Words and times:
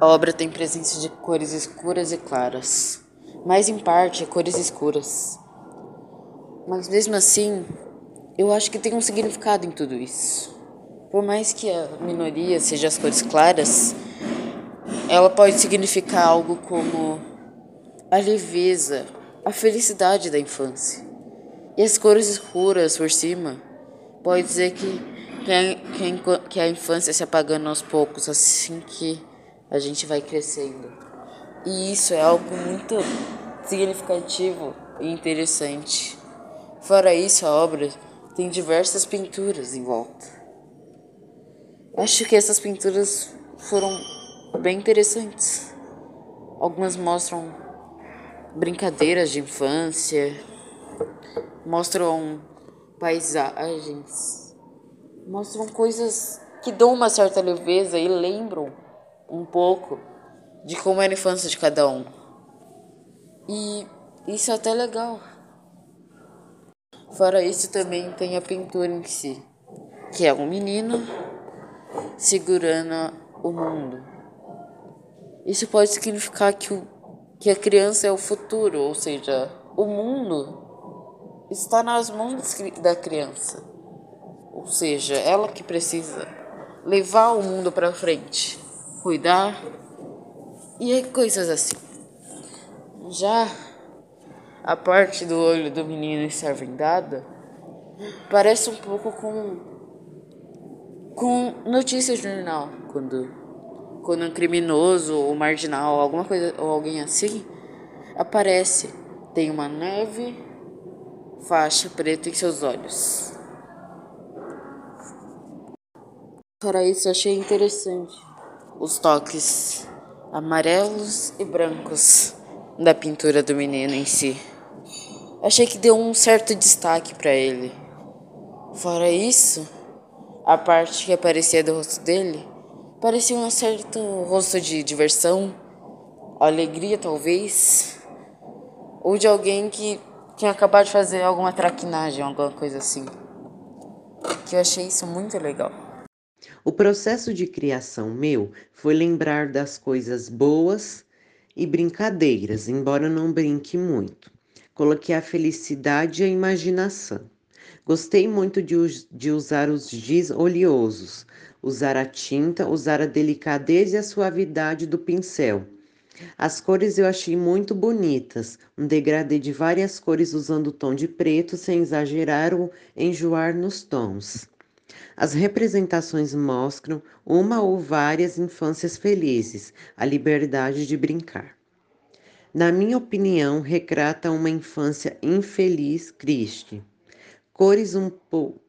A 0.00 0.06
obra 0.06 0.32
tem 0.32 0.48
presença 0.48 1.00
de 1.00 1.08
cores 1.08 1.52
escuras 1.52 2.12
e 2.12 2.18
claras, 2.18 3.00
mas 3.44 3.68
em 3.68 3.80
parte 3.80 4.24
cores 4.26 4.56
escuras. 4.56 5.36
Mas 6.68 6.88
mesmo 6.88 7.16
assim, 7.16 7.66
eu 8.38 8.52
acho 8.52 8.70
que 8.70 8.78
tem 8.78 8.94
um 8.94 9.00
significado 9.00 9.66
em 9.66 9.72
tudo 9.72 9.96
isso. 9.96 10.56
Por 11.10 11.24
mais 11.24 11.52
que 11.52 11.68
a 11.68 11.88
minoria 12.00 12.60
seja 12.60 12.86
as 12.86 12.96
cores 12.96 13.22
claras, 13.22 13.92
ela 15.08 15.28
pode 15.28 15.58
significar 15.58 16.28
algo 16.28 16.54
como 16.54 17.20
a 18.08 18.18
leveza, 18.18 19.04
a 19.44 19.50
felicidade 19.50 20.30
da 20.30 20.38
infância. 20.38 21.04
E 21.76 21.82
as 21.82 21.98
cores 21.98 22.28
escuras 22.28 22.96
por 22.96 23.10
cima 23.10 23.60
pode 24.22 24.44
dizer 24.44 24.70
que, 24.74 25.00
que, 25.44 25.52
a, 25.52 26.38
que 26.38 26.60
a 26.60 26.68
infância 26.68 27.12
se 27.12 27.24
apagando 27.24 27.68
aos 27.68 27.82
poucos, 27.82 28.28
assim 28.28 28.78
que 28.78 29.26
a 29.70 29.78
gente 29.78 30.06
vai 30.06 30.20
crescendo. 30.20 30.90
E 31.66 31.92
isso 31.92 32.14
é 32.14 32.20
algo 32.20 32.56
muito 32.56 32.96
significativo 33.64 34.74
e 35.00 35.10
interessante. 35.10 36.18
Fora 36.80 37.14
isso, 37.14 37.46
a 37.46 37.50
obra 37.50 37.90
tem 38.34 38.48
diversas 38.48 39.04
pinturas 39.04 39.74
em 39.74 39.84
volta. 39.84 40.26
Acho 41.96 42.24
que 42.24 42.36
essas 42.36 42.60
pinturas 42.60 43.34
foram 43.58 43.90
bem 44.60 44.78
interessantes. 44.78 45.74
Algumas 46.60 46.96
mostram 46.96 47.52
brincadeiras 48.54 49.30
de 49.30 49.40
infância, 49.40 50.34
mostram 51.66 52.40
paisagens, 52.98 54.56
mostram 55.26 55.68
coisas 55.68 56.40
que 56.62 56.72
dão 56.72 56.92
uma 56.92 57.08
certa 57.10 57.40
leveza 57.40 57.98
e 57.98 58.08
lembram 58.08 58.72
um 59.30 59.44
pouco 59.44 59.98
de 60.64 60.76
como 60.76 61.00
era 61.00 61.12
a 61.12 61.14
infância 61.14 61.48
de 61.48 61.58
cada 61.58 61.88
um. 61.88 62.04
E 63.48 63.86
isso 64.26 64.50
é 64.50 64.54
até 64.54 64.72
legal. 64.72 65.20
Fora 67.12 67.42
isso, 67.42 67.72
também 67.72 68.12
tem 68.12 68.36
a 68.36 68.42
pintura 68.42 68.86
em 68.86 69.02
si, 69.04 69.42
que 70.14 70.26
é 70.26 70.34
um 70.34 70.46
menino 70.46 71.00
segurando 72.16 73.14
o 73.42 73.50
mundo. 73.50 74.04
Isso 75.46 75.66
pode 75.68 75.90
significar 75.90 76.52
que, 76.52 76.74
o, 76.74 76.86
que 77.40 77.48
a 77.48 77.56
criança 77.56 78.06
é 78.06 78.12
o 78.12 78.18
futuro, 78.18 78.80
ou 78.80 78.94
seja, 78.94 79.50
o 79.76 79.86
mundo 79.86 81.46
está 81.50 81.82
nas 81.82 82.10
mãos 82.10 82.60
da 82.82 82.94
criança. 82.94 83.64
Ou 84.52 84.66
seja, 84.66 85.14
ela 85.14 85.48
que 85.48 85.62
precisa 85.62 86.28
levar 86.84 87.32
o 87.32 87.42
mundo 87.42 87.72
para 87.72 87.92
frente, 87.92 88.58
cuidar. 89.02 89.56
E 90.80 91.02
coisas 91.04 91.48
assim. 91.48 91.76
Já 93.10 93.48
a 94.62 94.76
parte 94.76 95.24
do 95.24 95.36
olho 95.36 95.70
do 95.70 95.84
menino 95.84 96.24
estar 96.26 96.52
vendada 96.52 97.24
parece 98.30 98.68
um 98.70 98.76
pouco 98.76 99.10
com 99.12 99.78
com 101.14 101.54
notícias 101.68 102.18
de 102.18 102.28
jornal 102.28 102.68
quando 102.92 103.28
quando 104.04 104.24
um 104.24 104.30
criminoso 104.30 105.16
ou 105.16 105.34
marginal 105.34 105.98
alguma 105.98 106.24
coisa 106.24 106.54
ou 106.58 106.68
alguém 106.70 107.00
assim 107.00 107.44
aparece. 108.16 108.94
Tem 109.34 109.50
uma 109.50 109.68
neve 109.68 110.36
faixa 111.48 111.88
preta 111.90 112.28
em 112.28 112.34
seus 112.34 112.62
olhos. 112.62 113.32
Para 116.60 116.84
isso 116.84 117.08
achei 117.08 117.38
interessante 117.38 118.27
os 118.78 118.98
toques 118.98 119.86
amarelos 120.32 121.32
e 121.38 121.44
brancos 121.44 122.34
da 122.78 122.94
pintura 122.94 123.42
do 123.42 123.54
menino 123.54 123.94
em 123.94 124.04
si 124.04 124.36
achei 125.42 125.66
que 125.66 125.78
deu 125.78 125.96
um 125.96 126.12
certo 126.12 126.54
destaque 126.54 127.14
para 127.14 127.30
ele. 127.30 127.72
Fora 128.74 129.08
isso, 129.10 129.68
a 130.44 130.56
parte 130.58 131.06
que 131.06 131.12
aparecia 131.12 131.62
do 131.62 131.74
rosto 131.74 132.00
dele 132.02 132.46
parecia 133.00 133.36
um 133.36 133.50
certo 133.50 134.00
rosto 134.24 134.60
de 134.60 134.82
diversão, 134.82 135.54
alegria 136.40 136.98
talvez, 136.98 137.98
ou 139.00 139.16
de 139.16 139.26
alguém 139.26 139.70
que 139.70 140.00
tinha 140.36 140.50
acabado 140.50 140.86
de 140.86 140.92
fazer 140.92 141.22
alguma 141.22 141.52
traquinagem, 141.52 142.22
alguma 142.22 142.50
coisa 142.50 142.78
assim. 142.78 143.06
Que 144.46 144.56
eu 144.56 144.60
achei 144.60 144.86
isso 144.86 145.06
muito 145.06 145.38
legal. 145.38 145.70
O 146.64 146.70
processo 146.70 147.34
de 147.34 147.46
criação 147.46 148.14
meu 148.14 148.52
foi 148.72 148.94
lembrar 148.94 149.50
das 149.50 149.76
coisas 149.76 150.28
boas 150.28 151.04
e 151.56 151.66
brincadeiras, 151.66 152.68
embora 152.68 153.08
não 153.08 153.32
brinque 153.32 153.76
muito. 153.76 154.30
Coloquei 154.72 155.14
a 155.14 155.20
felicidade 155.20 156.22
e 156.22 156.26
a 156.26 156.28
imaginação. 156.28 157.28
Gostei 157.84 158.28
muito 158.28 158.62
de, 158.62 158.76
de 159.10 159.30
usar 159.32 159.68
os 159.68 159.90
giz 159.90 160.30
oleosos, 160.30 161.26
usar 161.60 161.96
a 161.96 162.04
tinta, 162.04 162.68
usar 162.68 163.00
a 163.00 163.06
delicadeza 163.06 163.96
e 163.96 163.98
a 163.98 164.02
suavidade 164.02 164.86
do 164.86 164.98
pincel. 164.98 165.66
As 166.36 166.60
cores 166.60 166.98
eu 166.98 167.06
achei 167.06 167.36
muito 167.36 167.74
bonitas, 167.74 168.58
um 168.76 168.86
degradê 168.86 169.38
de 169.38 169.52
várias 169.52 169.98
cores 169.98 170.34
usando 170.34 170.68
o 170.68 170.72
tom 170.72 170.94
de 170.94 171.08
preto 171.08 171.56
sem 171.56 171.80
exagerar 171.80 172.54
ou 172.54 172.70
enjoar 172.96 173.56
nos 173.56 173.82
tons. 173.82 174.48
As 175.16 175.34
representações 175.34 176.34
mostram 176.34 177.02
uma 177.24 177.60
ou 177.60 177.78
várias 177.78 178.38
infâncias 178.38 178.96
felizes, 178.96 179.72
a 179.96 180.04
liberdade 180.04 180.86
de 180.86 180.96
brincar 180.96 181.58
na 182.58 182.72
minha 182.72 182.96
opinião, 182.96 183.60
retrata 183.60 184.30
uma 184.30 184.48
infância 184.48 185.16
infeliz 185.22 186.12
triste. 186.16 186.82
Cores 187.52 187.94
um 187.94 188.10
pouco 188.10 188.60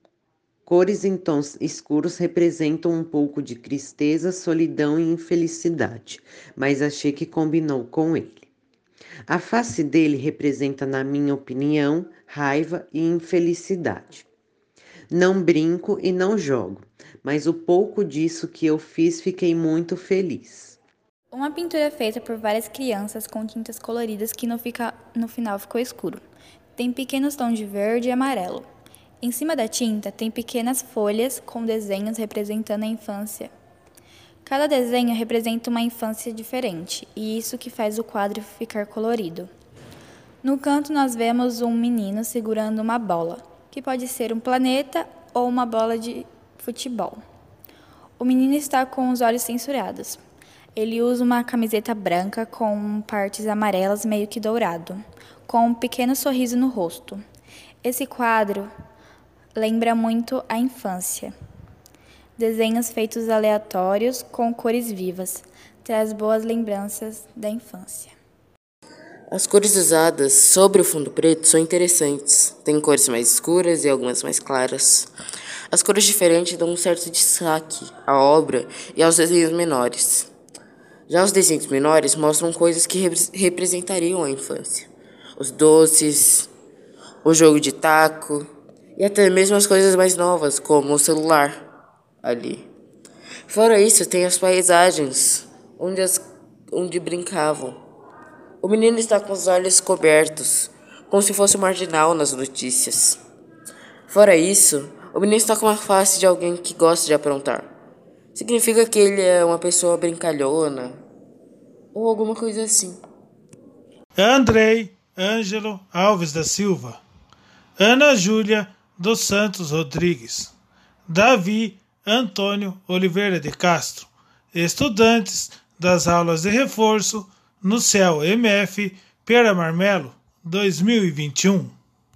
Cores 0.64 1.04
em 1.04 1.18
tons 1.18 1.58
escuros 1.60 2.18
representam 2.18 2.92
um 2.92 3.04
pouco 3.04 3.42
de 3.42 3.56
tristeza, 3.56 4.32
solidão 4.32 5.00
e 5.00 5.12
infelicidade, 5.12 6.20
mas 6.56 6.84
achei 6.84 7.12
que 7.12 7.26
combinou 7.26 7.86
com 7.86 8.16
ele. 8.16 8.44
A 9.26 9.40
face 9.40 9.84
dele 9.84 10.18
representa, 10.18 10.86
na 10.86 11.04
minha 11.04 11.34
opinião, 11.34 12.06
raiva 12.28 12.88
e 12.94 13.02
infelicidade. 13.02 14.29
Não 15.12 15.42
brinco 15.42 15.98
e 16.04 16.12
não 16.12 16.38
jogo, 16.38 16.82
mas 17.24 17.48
o 17.48 17.54
pouco 17.54 18.06
disso 18.06 18.48
que 18.48 18.68
eu 18.68 18.78
fiz 18.78 19.20
fiquei 19.20 19.56
muito 19.56 19.98
feliz. 19.98 20.80
Uma 21.32 21.50
pintura 21.50 21.90
feita 21.90 22.22
por 22.22 22.38
várias 22.38 22.68
crianças 22.68 23.26
com 23.26 23.44
tintas 23.44 23.80
coloridas 23.80 24.32
que 24.32 24.46
no, 24.46 24.60
fica, 24.60 24.94
no 25.16 25.28
final 25.28 25.58
ficou 25.58 25.82
escuro. 25.82 26.22
Tem 26.76 26.94
pequenos 26.94 27.36
tons 27.36 27.58
de 27.58 27.66
verde 27.66 28.10
e 28.10 28.12
amarelo. 28.12 28.64
Em 29.20 29.32
cima 29.32 29.56
da 29.56 29.68
tinta 29.68 30.12
tem 30.12 30.30
pequenas 30.30 30.84
folhas 30.84 31.42
com 31.44 31.66
desenhos 31.66 32.20
representando 32.20 32.84
a 32.84 32.88
infância. 32.88 33.50
Cada 34.46 34.68
desenho 34.68 35.16
representa 35.16 35.72
uma 35.72 35.82
infância 35.82 36.32
diferente, 36.32 37.08
e 37.16 37.36
isso 37.36 37.58
que 37.58 37.72
faz 37.72 37.98
o 37.98 38.04
quadro 38.04 38.44
ficar 38.44 38.86
colorido. 38.86 39.50
No 40.44 40.58
canto 40.60 40.94
nós 40.94 41.16
vemos 41.16 41.62
um 41.62 41.74
menino 41.74 42.24
segurando 42.24 42.80
uma 42.80 43.00
bola, 43.00 43.49
que 43.72 43.82
pode 43.82 44.08
ser 44.08 44.34
um 44.34 44.40
planeta 44.40 45.08
ou 45.34 45.48
uma 45.48 45.66
bola 45.66 45.98
de 45.98 46.26
futebol. 46.58 47.18
O 48.18 48.26
menino 48.26 48.54
está 48.54 48.86
com 48.86 49.12
os 49.12 49.22
olhos 49.22 49.42
censurados. 49.42 50.20
Ele 50.76 51.02
usa 51.02 51.24
uma 51.24 51.44
camiseta 51.44 51.94
branca 51.96 52.46
com 52.46 53.02
partes 53.02 53.48
amarelas 53.48 54.06
meio 54.06 54.28
que 54.28 54.40
dourado, 54.40 55.02
com 55.48 55.68
um 55.68 55.74
pequeno 55.74 56.16
sorriso 56.16 56.58
no 56.58 56.68
rosto. 56.68 57.20
Esse 57.84 58.06
quadro 58.06 58.70
lembra 59.56 59.96
muito 59.96 60.44
a 60.48 60.58
infância. 60.58 61.34
Desenhos 62.38 62.90
feitos 62.90 63.30
aleatórios 63.30 64.22
com 64.22 64.54
cores 64.54 64.92
vivas 64.92 65.44
traz 65.84 66.14
boas 66.14 66.44
lembranças 66.44 67.28
da 67.36 67.50
infância. 67.50 68.19
As 69.32 69.46
cores 69.46 69.76
usadas 69.76 70.34
sobre 70.34 70.82
o 70.82 70.84
fundo 70.84 71.12
preto 71.12 71.48
são 71.48 71.60
interessantes. 71.60 72.56
Tem 72.66 72.82
cores 72.82 73.08
mais 73.08 73.32
escuras 73.32 73.86
e 73.86 73.90
algumas 73.90 74.24
mais 74.24 74.40
claras. 74.40 75.08
As 75.72 75.84
cores 75.84 76.04
diferentes 76.04 76.58
dão 76.58 76.68
um 76.68 76.76
certo 76.76 77.12
destaque 77.12 77.86
à 78.08 78.18
obra 78.20 78.68
e 78.96 79.04
aos 79.04 79.18
desenhos 79.18 79.52
menores. 79.52 80.32
Já 81.08 81.24
os 81.24 81.32
desenhos 81.32 81.68
menores 81.68 82.16
mostram 82.16 82.52
coisas 82.52 82.88
que 82.88 82.98
rep 82.98 83.16
representariam 83.32 84.24
a 84.24 84.32
infância. 84.32 84.88
Os 85.38 85.52
doces, 85.52 86.50
o 87.24 87.32
jogo 87.32 87.60
de 87.60 87.72
taco 87.72 88.48
e 88.98 89.06
até 89.06 89.30
mesmo 89.30 89.56
as 89.56 89.68
coisas 89.68 89.96
mais 89.96 90.16
novas, 90.16 90.58
como 90.58 90.92
o 90.92 90.98
celular 90.98 92.02
ali. 92.24 92.68
Fora 93.46 93.80
isso, 93.80 94.08
tem 94.08 94.26
as 94.26 94.40
paisagens 94.40 95.48
onde, 95.78 96.02
as, 96.02 96.20
onde 96.74 97.00
brincavam. 97.00 97.89
O 98.62 98.68
menino 98.68 99.00
está 99.00 99.20
com 99.20 99.32
os 99.32 99.48
olhos 99.48 99.80
cobertos, 99.80 100.70
como 101.10 101.22
se 101.22 101.34
fosse 101.34 101.58
marginal 101.58 102.14
nas 102.14 102.34
notícias. 102.34 103.18
Fora 104.08 104.36
isso, 104.36 104.90
o 105.14 105.20
menino 105.20 105.38
está 105.38 105.56
com 105.56 105.68
a 105.68 105.76
face 105.76 106.20
de 106.20 106.26
alguém 106.26 106.58
que 106.58 106.74
gosta 106.74 107.06
de 107.06 107.14
aprontar. 107.14 107.64
Significa 108.34 108.86
que 108.86 109.00
ele 109.00 109.22
é 109.22 109.44
uma 109.46 109.58
pessoa 109.58 109.98
brincalhona 109.98 110.94
ou 111.94 112.08
alguma 112.08 112.36
coisa 112.36 112.64
assim. 112.64 113.00
Andrei 114.18 114.94
Ângelo 115.18 115.80
Alves 115.94 116.34
da 116.34 116.44
Silva, 116.44 117.00
Ana 117.78 118.16
Júlia 118.16 118.68
dos 118.98 119.22
Santos 119.22 119.72
Rodrigues, 119.72 120.54
Davi 121.08 121.80
Antônio 122.06 122.78
Oliveira 122.88 123.40
de 123.40 123.52
Castro, 123.52 124.08
estudantes 124.54 125.52
das 125.80 126.08
aulas 126.08 126.42
de 126.42 126.50
reforço 126.50 127.26
no 127.62 127.80
céu 127.80 128.22
MF 128.22 128.94
Pera 129.26 129.54
Marmelo 129.54 130.14
2021. 130.44 131.79